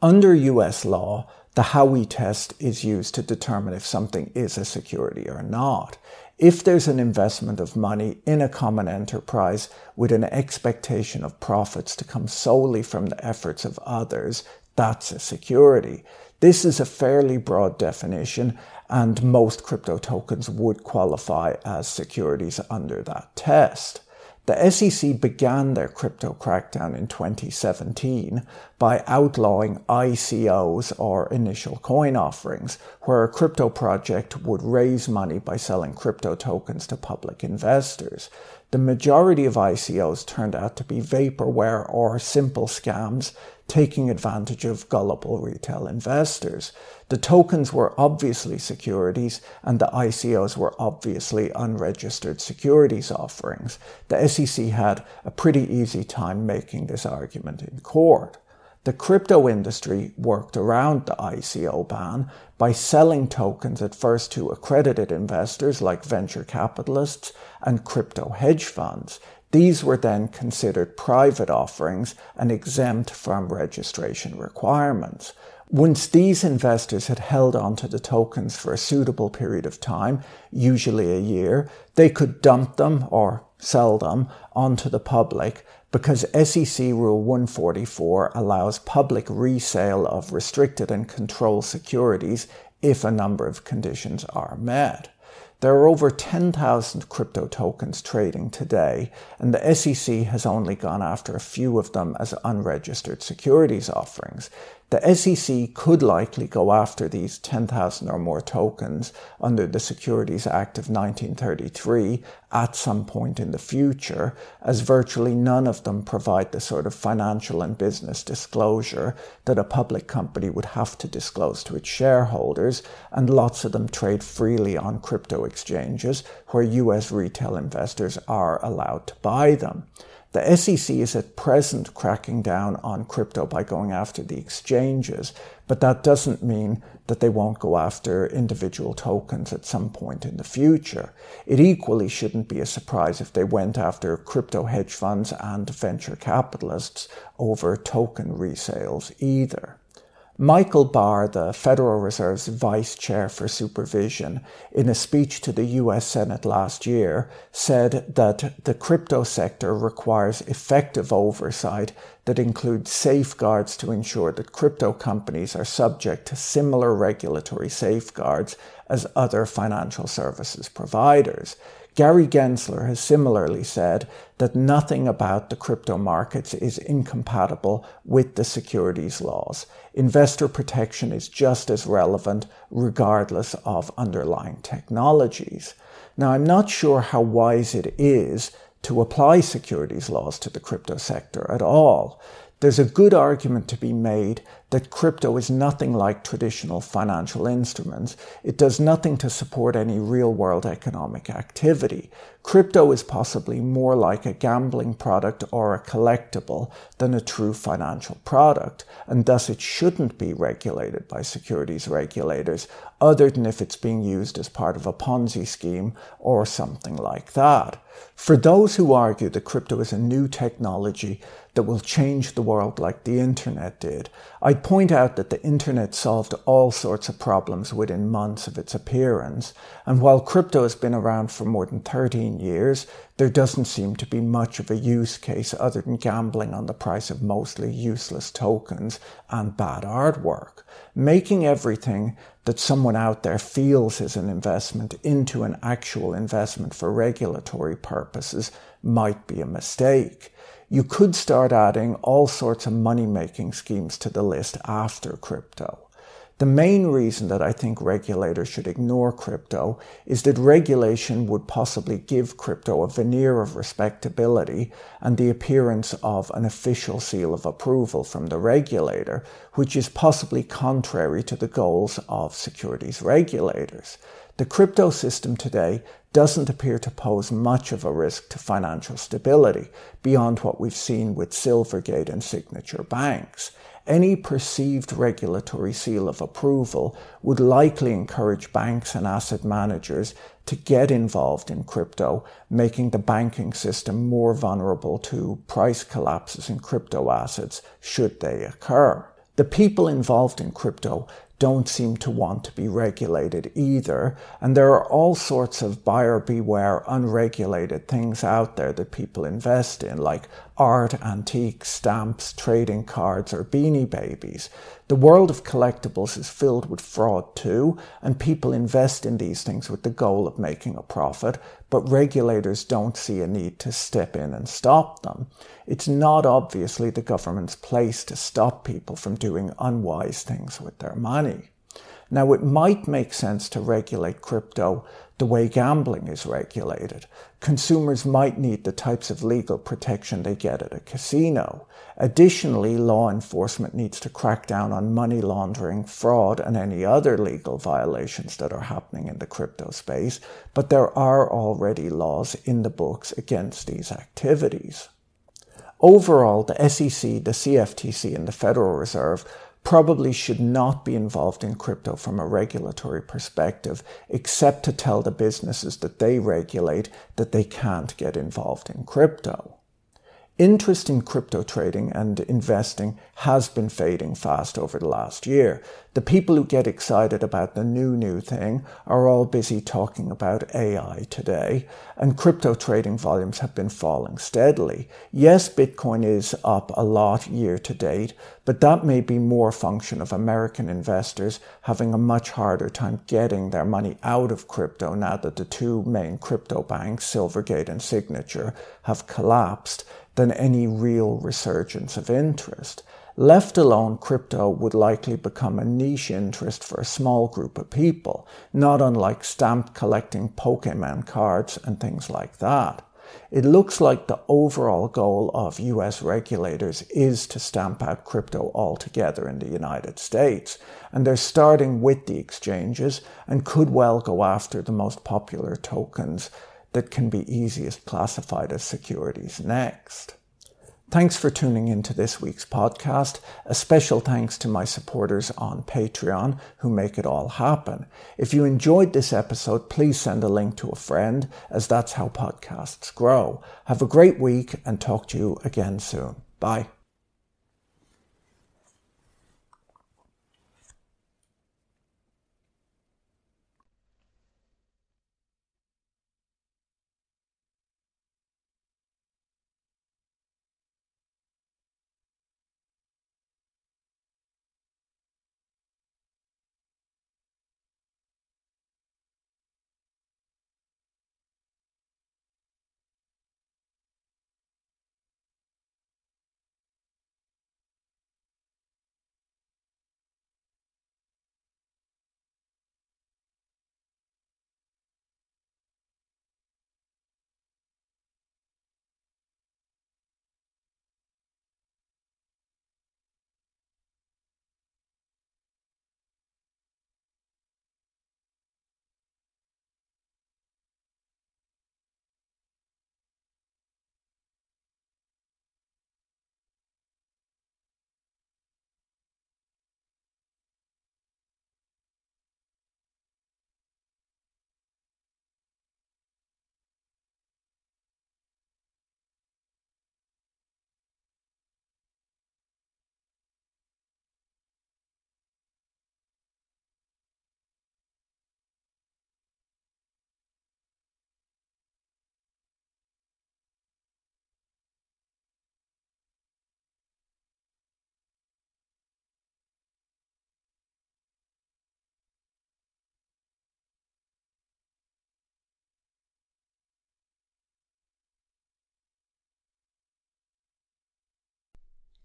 Under 0.00 0.34
US 0.34 0.86
law, 0.86 1.28
the 1.56 1.74
Howey 1.74 2.06
test 2.08 2.54
is 2.58 2.84
used 2.84 3.14
to 3.16 3.22
determine 3.22 3.74
if 3.74 3.84
something 3.84 4.32
is 4.34 4.56
a 4.56 4.64
security 4.64 5.28
or 5.28 5.42
not. 5.42 5.98
If 6.38 6.64
there's 6.64 6.88
an 6.88 6.98
investment 6.98 7.60
of 7.60 7.76
money 7.76 8.16
in 8.24 8.40
a 8.40 8.48
common 8.48 8.88
enterprise 8.88 9.68
with 9.94 10.10
an 10.10 10.24
expectation 10.24 11.22
of 11.22 11.38
profits 11.38 11.94
to 11.96 12.04
come 12.06 12.28
solely 12.28 12.82
from 12.82 13.06
the 13.06 13.22
efforts 13.22 13.66
of 13.66 13.78
others, 13.80 14.42
that's 14.74 15.12
a 15.12 15.18
security. 15.18 16.02
This 16.40 16.64
is 16.64 16.78
a 16.78 16.86
fairly 16.86 17.36
broad 17.36 17.78
definition, 17.78 18.56
and 18.88 19.22
most 19.22 19.62
crypto 19.62 19.98
tokens 19.98 20.48
would 20.48 20.84
qualify 20.84 21.54
as 21.64 21.88
securities 21.88 22.60
under 22.70 23.02
that 23.02 23.34
test. 23.36 24.00
The 24.48 24.70
SEC 24.70 25.20
began 25.20 25.74
their 25.74 25.88
crypto 25.88 26.34
crackdown 26.40 26.96
in 26.96 27.06
2017 27.06 28.46
by 28.78 29.04
outlawing 29.06 29.80
ICOs 29.90 30.98
or 30.98 31.30
initial 31.30 31.76
coin 31.76 32.16
offerings, 32.16 32.78
where 33.02 33.24
a 33.24 33.28
crypto 33.28 33.68
project 33.68 34.40
would 34.44 34.62
raise 34.62 35.06
money 35.06 35.38
by 35.38 35.58
selling 35.58 35.92
crypto 35.92 36.34
tokens 36.34 36.86
to 36.86 36.96
public 36.96 37.44
investors. 37.44 38.30
The 38.70 38.78
majority 38.78 39.46
of 39.46 39.54
ICOs 39.54 40.26
turned 40.26 40.54
out 40.54 40.76
to 40.76 40.84
be 40.84 41.00
vaporware 41.00 41.86
or 41.88 42.18
simple 42.18 42.66
scams 42.66 43.32
taking 43.66 44.10
advantage 44.10 44.66
of 44.66 44.88
gullible 44.90 45.38
retail 45.38 45.86
investors. 45.86 46.72
The 47.08 47.16
tokens 47.16 47.72
were 47.72 47.98
obviously 47.98 48.58
securities 48.58 49.40
and 49.62 49.78
the 49.78 49.86
ICOs 49.86 50.58
were 50.58 50.74
obviously 50.78 51.50
unregistered 51.54 52.42
securities 52.42 53.10
offerings. 53.10 53.78
The 54.08 54.28
SEC 54.28 54.66
had 54.66 55.02
a 55.24 55.30
pretty 55.30 55.62
easy 55.72 56.04
time 56.04 56.44
making 56.44 56.86
this 56.86 57.06
argument 57.06 57.62
in 57.62 57.80
court. 57.80 58.36
The 58.88 58.94
crypto 58.94 59.46
industry 59.46 60.12
worked 60.16 60.56
around 60.56 61.04
the 61.04 61.14
ICO 61.16 61.86
ban 61.86 62.30
by 62.56 62.72
selling 62.72 63.28
tokens 63.28 63.82
at 63.82 63.94
first 63.94 64.32
to 64.32 64.48
accredited 64.48 65.12
investors 65.12 65.82
like 65.82 66.06
venture 66.06 66.42
capitalists 66.42 67.34
and 67.60 67.84
crypto 67.84 68.30
hedge 68.30 68.64
funds. 68.64 69.20
These 69.50 69.84
were 69.84 69.98
then 69.98 70.28
considered 70.28 70.96
private 70.96 71.50
offerings 71.50 72.14
and 72.34 72.50
exempt 72.50 73.10
from 73.10 73.52
registration 73.52 74.38
requirements. 74.38 75.34
Once 75.68 76.06
these 76.06 76.42
investors 76.42 77.08
had 77.08 77.18
held 77.18 77.54
onto 77.54 77.88
the 77.88 78.00
tokens 78.00 78.56
for 78.56 78.72
a 78.72 78.78
suitable 78.78 79.28
period 79.28 79.66
of 79.66 79.82
time, 79.82 80.22
usually 80.50 81.12
a 81.12 81.20
year, 81.20 81.68
they 81.96 82.08
could 82.08 82.40
dump 82.40 82.76
them 82.76 83.06
or 83.10 83.44
sell 83.58 83.98
them 83.98 84.28
onto 84.54 84.88
the 84.88 85.00
public 85.00 85.66
because 85.90 86.26
SEC 86.48 86.86
Rule 86.88 87.22
144 87.22 88.32
allows 88.34 88.78
public 88.80 89.26
resale 89.28 90.06
of 90.06 90.32
restricted 90.32 90.90
and 90.90 91.08
controlled 91.08 91.64
securities 91.64 92.46
if 92.82 93.04
a 93.04 93.10
number 93.10 93.46
of 93.46 93.64
conditions 93.64 94.24
are 94.26 94.56
met. 94.56 95.08
There 95.60 95.74
are 95.74 95.88
over 95.88 96.08
10,000 96.08 97.08
crypto 97.08 97.48
tokens 97.48 98.00
trading 98.00 98.50
today, 98.50 99.10
and 99.40 99.52
the 99.52 99.74
SEC 99.74 100.24
has 100.26 100.46
only 100.46 100.76
gone 100.76 101.02
after 101.02 101.34
a 101.34 101.40
few 101.40 101.80
of 101.80 101.90
them 101.90 102.16
as 102.20 102.32
unregistered 102.44 103.24
securities 103.24 103.90
offerings. 103.90 104.50
The 104.90 105.14
SEC 105.14 105.74
could 105.74 106.02
likely 106.02 106.46
go 106.46 106.72
after 106.72 107.08
these 107.08 107.36
10,000 107.36 108.08
or 108.08 108.18
more 108.18 108.40
tokens 108.40 109.12
under 109.38 109.66
the 109.66 109.80
Securities 109.80 110.46
Act 110.46 110.78
of 110.78 110.88
1933 110.88 112.22
at 112.50 112.74
some 112.74 113.04
point 113.04 113.38
in 113.38 113.50
the 113.50 113.58
future, 113.58 114.34
as 114.62 114.80
virtually 114.80 115.34
none 115.34 115.66
of 115.66 115.84
them 115.84 116.02
provide 116.02 116.52
the 116.52 116.60
sort 116.60 116.86
of 116.86 116.94
financial 116.94 117.60
and 117.60 117.76
business 117.76 118.22
disclosure 118.22 119.14
that 119.44 119.58
a 119.58 119.64
public 119.64 120.06
company 120.06 120.48
would 120.48 120.64
have 120.64 120.96
to 120.96 121.06
disclose 121.06 121.62
to 121.64 121.76
its 121.76 121.88
shareholders, 121.90 122.82
and 123.12 123.28
lots 123.28 123.66
of 123.66 123.72
them 123.72 123.90
trade 123.90 124.24
freely 124.24 124.78
on 124.78 125.00
crypto 125.00 125.44
exchanges 125.44 126.24
where 126.48 126.62
US 126.62 127.12
retail 127.12 127.56
investors 127.56 128.16
are 128.26 128.58
allowed 128.64 129.06
to 129.08 129.14
buy 129.20 129.54
them. 129.54 129.86
The 130.32 130.56
SEC 130.56 130.94
is 130.94 131.16
at 131.16 131.36
present 131.36 131.94
cracking 131.94 132.42
down 132.42 132.76
on 132.76 133.06
crypto 133.06 133.46
by 133.46 133.62
going 133.62 133.92
after 133.92 134.22
the 134.22 134.36
exchanges, 134.36 135.32
but 135.66 135.80
that 135.80 136.02
doesn't 136.02 136.42
mean 136.42 136.82
that 137.06 137.20
they 137.20 137.30
won't 137.30 137.58
go 137.58 137.78
after 137.78 138.26
individual 138.26 138.92
tokens 138.92 139.54
at 139.54 139.64
some 139.64 139.88
point 139.88 140.26
in 140.26 140.36
the 140.36 140.44
future. 140.44 141.14
It 141.46 141.60
equally 141.60 142.08
shouldn't 142.08 142.46
be 142.46 142.60
a 142.60 142.66
surprise 142.66 143.22
if 143.22 143.32
they 143.32 143.44
went 143.44 143.78
after 143.78 144.18
crypto 144.18 144.64
hedge 144.64 144.92
funds 144.92 145.32
and 145.32 145.68
venture 145.70 146.16
capitalists 146.16 147.08
over 147.38 147.74
token 147.78 148.36
resales 148.36 149.12
either. 149.18 149.77
Michael 150.40 150.84
Barr, 150.84 151.26
the 151.26 151.52
Federal 151.52 151.98
Reserve's 151.98 152.46
vice 152.46 152.94
chair 152.94 153.28
for 153.28 153.48
supervision, 153.48 154.40
in 154.70 154.88
a 154.88 154.94
speech 154.94 155.40
to 155.40 155.50
the 155.50 155.64
US 155.64 156.06
Senate 156.06 156.44
last 156.44 156.86
year, 156.86 157.28
said 157.50 158.14
that 158.14 158.54
the 158.62 158.74
crypto 158.74 159.24
sector 159.24 159.76
requires 159.76 160.42
effective 160.42 161.12
oversight 161.12 161.90
that 162.26 162.38
includes 162.38 162.92
safeguards 162.92 163.76
to 163.78 163.90
ensure 163.90 164.30
that 164.30 164.52
crypto 164.52 164.92
companies 164.92 165.56
are 165.56 165.64
subject 165.64 166.28
to 166.28 166.36
similar 166.36 166.94
regulatory 166.94 167.68
safeguards 167.68 168.56
as 168.88 169.08
other 169.16 169.44
financial 169.44 170.06
services 170.06 170.68
providers. 170.68 171.56
Gary 171.98 172.28
Gensler 172.28 172.86
has 172.86 173.00
similarly 173.00 173.64
said 173.64 174.06
that 174.38 174.54
nothing 174.54 175.08
about 175.08 175.50
the 175.50 175.56
crypto 175.56 175.98
markets 175.98 176.54
is 176.54 176.78
incompatible 176.78 177.84
with 178.04 178.36
the 178.36 178.44
securities 178.44 179.20
laws. 179.20 179.66
Investor 179.94 180.46
protection 180.46 181.10
is 181.10 181.28
just 181.28 181.70
as 181.70 181.88
relevant 181.88 182.46
regardless 182.70 183.54
of 183.64 183.90
underlying 183.98 184.58
technologies. 184.62 185.74
Now, 186.16 186.30
I'm 186.30 186.44
not 186.44 186.70
sure 186.70 187.00
how 187.00 187.20
wise 187.20 187.74
it 187.74 187.92
is 187.98 188.52
to 188.82 189.00
apply 189.00 189.40
securities 189.40 190.08
laws 190.08 190.38
to 190.38 190.50
the 190.50 190.60
crypto 190.60 190.98
sector 190.98 191.50
at 191.50 191.62
all. 191.62 192.22
There's 192.60 192.78
a 192.78 192.84
good 192.84 193.12
argument 193.12 193.66
to 193.68 193.76
be 193.76 193.92
made 193.92 194.42
that 194.70 194.90
crypto 194.90 195.36
is 195.38 195.50
nothing 195.50 195.94
like 195.94 196.22
traditional 196.22 196.80
financial 196.80 197.46
instruments. 197.46 198.16
It 198.44 198.58
does 198.58 198.78
nothing 198.78 199.16
to 199.18 199.30
support 199.30 199.76
any 199.76 199.98
real 199.98 200.32
world 200.32 200.66
economic 200.66 201.30
activity. 201.30 202.10
Crypto 202.42 202.92
is 202.92 203.02
possibly 203.02 203.60
more 203.60 203.96
like 203.96 204.26
a 204.26 204.32
gambling 204.32 204.94
product 204.94 205.44
or 205.50 205.74
a 205.74 205.82
collectible 205.82 206.70
than 206.98 207.14
a 207.14 207.20
true 207.20 207.54
financial 207.54 208.18
product, 208.24 208.84
and 209.06 209.26
thus 209.26 209.48
it 209.48 209.60
shouldn't 209.60 210.18
be 210.18 210.32
regulated 210.34 211.08
by 211.08 211.22
securities 211.22 211.88
regulators, 211.88 212.68
other 213.00 213.30
than 213.30 213.46
if 213.46 213.60
it's 213.60 213.76
being 213.76 214.02
used 214.02 214.38
as 214.38 214.48
part 214.48 214.76
of 214.76 214.86
a 214.86 214.92
Ponzi 214.92 215.46
scheme 215.46 215.94
or 216.18 216.44
something 216.44 216.96
like 216.96 217.32
that. 217.32 217.82
For 218.14 218.36
those 218.36 218.76
who 218.76 218.92
argue 218.92 219.28
that 219.28 219.44
crypto 219.44 219.80
is 219.80 219.92
a 219.92 219.98
new 219.98 220.28
technology 220.28 221.20
that 221.54 221.64
will 221.64 221.80
change 221.80 222.32
the 222.32 222.42
world 222.42 222.78
like 222.78 223.02
the 223.02 223.18
internet 223.18 223.80
did. 223.80 224.08
I'd 224.40 224.57
point 224.62 224.92
out 224.92 225.16
that 225.16 225.30
the 225.30 225.42
internet 225.42 225.94
solved 225.94 226.34
all 226.44 226.70
sorts 226.70 227.08
of 227.08 227.18
problems 227.18 227.72
within 227.72 228.10
months 228.10 228.46
of 228.46 228.58
its 228.58 228.74
appearance, 228.74 229.54
and 229.86 230.00
while 230.00 230.20
crypto 230.20 230.62
has 230.62 230.74
been 230.74 230.94
around 230.94 231.30
for 231.30 231.44
more 231.44 231.66
than 231.66 231.80
13 231.80 232.38
years, 232.38 232.86
there 233.16 233.30
doesn't 233.30 233.64
seem 233.64 233.96
to 233.96 234.06
be 234.06 234.20
much 234.20 234.60
of 234.60 234.70
a 234.70 234.76
use 234.76 235.18
case 235.18 235.54
other 235.58 235.80
than 235.82 235.96
gambling 235.96 236.54
on 236.54 236.66
the 236.66 236.74
price 236.74 237.10
of 237.10 237.22
mostly 237.22 237.70
useless 237.70 238.30
tokens 238.30 239.00
and 239.30 239.56
bad 239.56 239.82
artwork. 239.82 240.62
Making 240.94 241.46
everything 241.46 242.16
that 242.44 242.58
someone 242.58 242.96
out 242.96 243.22
there 243.22 243.38
feels 243.38 244.00
is 244.00 244.16
an 244.16 244.28
investment 244.28 244.94
into 245.02 245.42
an 245.42 245.58
actual 245.62 246.14
investment 246.14 246.74
for 246.74 246.92
regulatory 246.92 247.76
purposes 247.76 248.52
might 248.82 249.26
be 249.26 249.40
a 249.40 249.46
mistake 249.46 250.32
you 250.70 250.84
could 250.84 251.14
start 251.14 251.50
adding 251.50 251.94
all 251.96 252.26
sorts 252.26 252.66
of 252.66 252.72
money 252.72 253.06
making 253.06 253.52
schemes 253.52 253.96
to 253.98 254.10
the 254.10 254.22
list 254.22 254.58
after 254.66 255.12
crypto. 255.12 255.78
The 256.38 256.46
main 256.46 256.86
reason 256.86 257.26
that 257.28 257.42
I 257.42 257.50
think 257.50 257.80
regulators 257.80 258.46
should 258.46 258.68
ignore 258.68 259.10
crypto 259.10 259.80
is 260.06 260.22
that 260.22 260.38
regulation 260.38 261.26
would 261.26 261.48
possibly 261.48 261.98
give 261.98 262.36
crypto 262.36 262.82
a 262.82 262.88
veneer 262.88 263.40
of 263.40 263.56
respectability 263.56 264.70
and 265.00 265.16
the 265.16 265.30
appearance 265.30 265.94
of 265.94 266.30
an 266.34 266.44
official 266.44 267.00
seal 267.00 267.34
of 267.34 267.44
approval 267.44 268.04
from 268.04 268.26
the 268.26 268.38
regulator, 268.38 269.24
which 269.54 269.74
is 269.74 269.88
possibly 269.88 270.44
contrary 270.44 271.24
to 271.24 271.34
the 271.34 271.48
goals 271.48 271.98
of 272.08 272.34
securities 272.34 273.02
regulators. 273.02 273.98
The 274.36 274.46
crypto 274.46 274.90
system 274.90 275.36
today 275.36 275.82
doesn't 276.12 276.48
appear 276.48 276.78
to 276.78 276.90
pose 276.90 277.30
much 277.30 277.72
of 277.72 277.84
a 277.84 277.92
risk 277.92 278.28
to 278.30 278.38
financial 278.38 278.96
stability 278.96 279.68
beyond 280.02 280.40
what 280.40 280.60
we've 280.60 280.74
seen 280.74 281.14
with 281.14 281.30
Silvergate 281.30 282.08
and 282.08 282.24
Signature 282.24 282.82
banks. 282.82 283.52
Any 283.86 284.16
perceived 284.16 284.92
regulatory 284.92 285.72
seal 285.72 286.08
of 286.08 286.20
approval 286.20 286.96
would 287.22 287.40
likely 287.40 287.92
encourage 287.92 288.52
banks 288.52 288.94
and 288.94 289.06
asset 289.06 289.44
managers 289.44 290.14
to 290.44 290.56
get 290.56 290.90
involved 290.90 291.50
in 291.50 291.64
crypto, 291.64 292.24
making 292.50 292.90
the 292.90 292.98
banking 292.98 293.52
system 293.52 294.06
more 294.06 294.34
vulnerable 294.34 294.98
to 294.98 295.42
price 295.46 295.84
collapses 295.84 296.50
in 296.50 296.58
crypto 296.58 297.10
assets 297.10 297.62
should 297.80 298.20
they 298.20 298.44
occur. 298.44 299.06
The 299.36 299.44
people 299.44 299.88
involved 299.88 300.40
in 300.40 300.50
crypto 300.50 301.06
don't 301.38 301.68
seem 301.68 301.96
to 301.98 302.10
want 302.10 302.42
to 302.44 302.52
be 302.52 302.66
regulated 302.66 303.52
either. 303.54 304.16
And 304.40 304.56
there 304.56 304.70
are 304.70 304.90
all 304.90 305.14
sorts 305.14 305.62
of 305.62 305.84
buyer 305.84 306.18
beware 306.18 306.82
unregulated 306.88 307.86
things 307.86 308.24
out 308.24 308.56
there 308.56 308.72
that 308.72 308.90
people 308.90 309.24
invest 309.24 309.82
in, 309.82 309.98
like 309.98 310.28
art, 310.58 310.94
antiques, 311.02 311.68
stamps, 311.68 312.32
trading 312.32 312.84
cards, 312.84 313.32
or 313.32 313.44
beanie 313.44 313.88
babies. 313.88 314.50
The 314.88 314.96
world 314.96 315.30
of 315.30 315.44
collectibles 315.44 316.18
is 316.18 316.28
filled 316.28 316.68
with 316.68 316.80
fraud 316.80 317.36
too, 317.36 317.78
and 318.02 318.18
people 318.18 318.52
invest 318.52 319.06
in 319.06 319.18
these 319.18 319.42
things 319.42 319.70
with 319.70 319.82
the 319.82 319.90
goal 319.90 320.26
of 320.26 320.38
making 320.38 320.76
a 320.76 320.82
profit, 320.82 321.38
but 321.70 321.88
regulators 321.88 322.64
don't 322.64 322.96
see 322.96 323.20
a 323.20 323.26
need 323.26 323.58
to 323.60 323.72
step 323.72 324.16
in 324.16 324.34
and 324.34 324.48
stop 324.48 325.02
them. 325.02 325.28
It's 325.66 325.86
not 325.88 326.26
obviously 326.26 326.90
the 326.90 327.02
government's 327.02 327.56
place 327.56 328.04
to 328.04 328.16
stop 328.16 328.64
people 328.64 328.96
from 328.96 329.14
doing 329.14 329.52
unwise 329.58 330.22
things 330.22 330.60
with 330.60 330.78
their 330.78 330.94
money. 330.94 331.50
Now, 332.10 332.32
it 332.32 332.42
might 332.42 332.88
make 332.88 333.12
sense 333.12 333.50
to 333.50 333.60
regulate 333.60 334.22
crypto 334.22 334.86
the 335.18 335.26
way 335.26 335.48
gambling 335.48 336.06
is 336.06 336.24
regulated. 336.24 337.06
Consumers 337.40 338.06
might 338.06 338.38
need 338.38 338.64
the 338.64 338.72
types 338.72 339.10
of 339.10 339.24
legal 339.24 339.58
protection 339.58 340.22
they 340.22 340.36
get 340.36 340.62
at 340.62 340.72
a 340.72 340.80
casino. 340.80 341.66
Additionally, 341.96 342.76
law 342.76 343.10
enforcement 343.10 343.74
needs 343.74 343.98
to 343.98 344.08
crack 344.08 344.46
down 344.46 344.72
on 344.72 344.94
money 344.94 345.20
laundering, 345.20 345.82
fraud, 345.82 346.38
and 346.38 346.56
any 346.56 346.84
other 346.84 347.18
legal 347.18 347.58
violations 347.58 348.36
that 348.36 348.52
are 348.52 348.60
happening 348.60 349.08
in 349.08 349.18
the 349.18 349.26
crypto 349.26 349.70
space, 349.70 350.20
but 350.54 350.70
there 350.70 350.96
are 350.96 351.30
already 351.30 351.90
laws 351.90 352.36
in 352.44 352.62
the 352.62 352.70
books 352.70 353.10
against 353.12 353.66
these 353.66 353.90
activities. 353.90 354.88
Overall, 355.80 356.42
the 356.42 356.68
SEC, 356.68 357.24
the 357.24 357.32
CFTC, 357.32 358.14
and 358.14 358.26
the 358.26 358.32
Federal 358.32 358.76
Reserve 358.76 359.24
probably 359.64 360.12
should 360.12 360.40
not 360.40 360.84
be 360.84 360.94
involved 360.94 361.44
in 361.44 361.54
crypto 361.54 361.96
from 361.96 362.18
a 362.18 362.26
regulatory 362.26 363.02
perspective, 363.02 363.82
except 364.08 364.64
to 364.64 364.72
tell 364.72 365.02
the 365.02 365.10
businesses 365.10 365.76
that 365.78 365.98
they 365.98 366.18
regulate 366.18 366.88
that 367.16 367.32
they 367.32 367.44
can't 367.44 367.96
get 367.96 368.16
involved 368.16 368.70
in 368.70 368.84
crypto. 368.84 369.57
Interest 370.38 370.88
in 370.88 371.02
crypto 371.02 371.42
trading 371.42 371.90
and 371.90 372.20
investing 372.20 372.96
has 373.16 373.48
been 373.48 373.68
fading 373.68 374.14
fast 374.14 374.56
over 374.56 374.78
the 374.78 374.86
last 374.86 375.26
year. 375.26 375.60
The 375.94 376.00
people 376.00 376.36
who 376.36 376.44
get 376.44 376.68
excited 376.68 377.24
about 377.24 377.56
the 377.56 377.64
new, 377.64 377.96
new 377.96 378.20
thing 378.20 378.64
are 378.86 379.08
all 379.08 379.24
busy 379.24 379.60
talking 379.60 380.12
about 380.12 380.54
AI 380.54 381.08
today, 381.10 381.66
and 381.96 382.16
crypto 382.16 382.54
trading 382.54 382.96
volumes 382.96 383.40
have 383.40 383.52
been 383.56 383.68
falling 383.68 384.16
steadily. 384.16 384.88
Yes, 385.10 385.48
Bitcoin 385.48 386.04
is 386.04 386.36
up 386.44 386.70
a 386.76 386.84
lot 386.84 387.26
year 387.26 387.58
to 387.58 387.74
date, 387.74 388.12
but 388.44 388.60
that 388.60 388.84
may 388.84 389.00
be 389.00 389.18
more 389.18 389.50
function 389.50 390.00
of 390.00 390.12
American 390.12 390.68
investors 390.68 391.40
having 391.62 391.92
a 391.92 391.98
much 391.98 392.30
harder 392.30 392.68
time 392.68 393.00
getting 393.08 393.50
their 393.50 393.64
money 393.64 393.98
out 394.04 394.30
of 394.30 394.46
crypto 394.46 394.94
now 394.94 395.16
that 395.16 395.34
the 395.34 395.44
two 395.44 395.82
main 395.82 396.16
crypto 396.16 396.62
banks, 396.62 397.12
Silvergate 397.12 397.68
and 397.68 397.82
Signature, 397.82 398.54
have 398.82 399.08
collapsed 399.08 399.84
than 400.18 400.32
any 400.32 400.66
real 400.66 401.18
resurgence 401.18 401.96
of 401.96 402.10
interest. 402.10 402.82
Left 403.16 403.56
alone, 403.56 403.98
crypto 403.98 404.48
would 404.48 404.74
likely 404.74 405.14
become 405.14 405.60
a 405.60 405.64
niche 405.64 406.10
interest 406.10 406.64
for 406.64 406.80
a 406.80 406.84
small 406.84 407.28
group 407.28 407.56
of 407.56 407.70
people, 407.70 408.26
not 408.52 408.82
unlike 408.82 409.22
stamp 409.22 409.74
collecting 409.74 410.28
Pokemon 410.30 411.06
cards 411.06 411.56
and 411.62 411.78
things 411.78 412.10
like 412.10 412.38
that. 412.38 412.84
It 413.30 413.44
looks 413.44 413.80
like 413.80 414.08
the 414.08 414.18
overall 414.26 414.88
goal 414.88 415.30
of 415.34 415.60
US 415.60 416.02
regulators 416.02 416.82
is 416.90 417.28
to 417.28 417.38
stamp 417.38 417.80
out 417.80 418.04
crypto 418.04 418.50
altogether 418.56 419.28
in 419.28 419.38
the 419.38 419.48
United 419.48 420.00
States, 420.00 420.58
and 420.90 421.06
they're 421.06 421.16
starting 421.16 421.80
with 421.80 422.06
the 422.06 422.18
exchanges 422.18 423.02
and 423.28 423.44
could 423.44 423.70
well 423.70 424.00
go 424.00 424.24
after 424.24 424.62
the 424.62 424.72
most 424.72 425.04
popular 425.04 425.54
tokens 425.54 426.30
that 426.72 426.90
can 426.90 427.08
be 427.08 427.30
easiest 427.32 427.84
classified 427.84 428.52
as 428.52 428.62
securities 428.62 429.40
next. 429.40 430.14
Thanks 430.90 431.18
for 431.18 431.28
tuning 431.28 431.68
into 431.68 431.92
this 431.92 432.18
week's 432.18 432.46
podcast. 432.46 433.20
A 433.44 433.54
special 433.54 434.00
thanks 434.00 434.38
to 434.38 434.48
my 434.48 434.64
supporters 434.64 435.30
on 435.32 435.62
Patreon 435.64 436.40
who 436.58 436.70
make 436.70 436.96
it 436.96 437.04
all 437.04 437.28
happen. 437.28 437.84
If 438.16 438.32
you 438.32 438.46
enjoyed 438.46 438.94
this 438.94 439.12
episode, 439.12 439.68
please 439.68 440.00
send 440.00 440.24
a 440.24 440.28
link 440.28 440.56
to 440.56 440.70
a 440.70 440.76
friend, 440.76 441.28
as 441.50 441.66
that's 441.66 441.92
how 441.92 442.08
podcasts 442.08 442.94
grow. 442.94 443.42
Have 443.66 443.82
a 443.82 443.86
great 443.86 444.18
week 444.18 444.54
and 444.64 444.80
talk 444.80 445.08
to 445.08 445.18
you 445.18 445.38
again 445.44 445.78
soon. 445.78 446.16
Bye. 446.40 446.68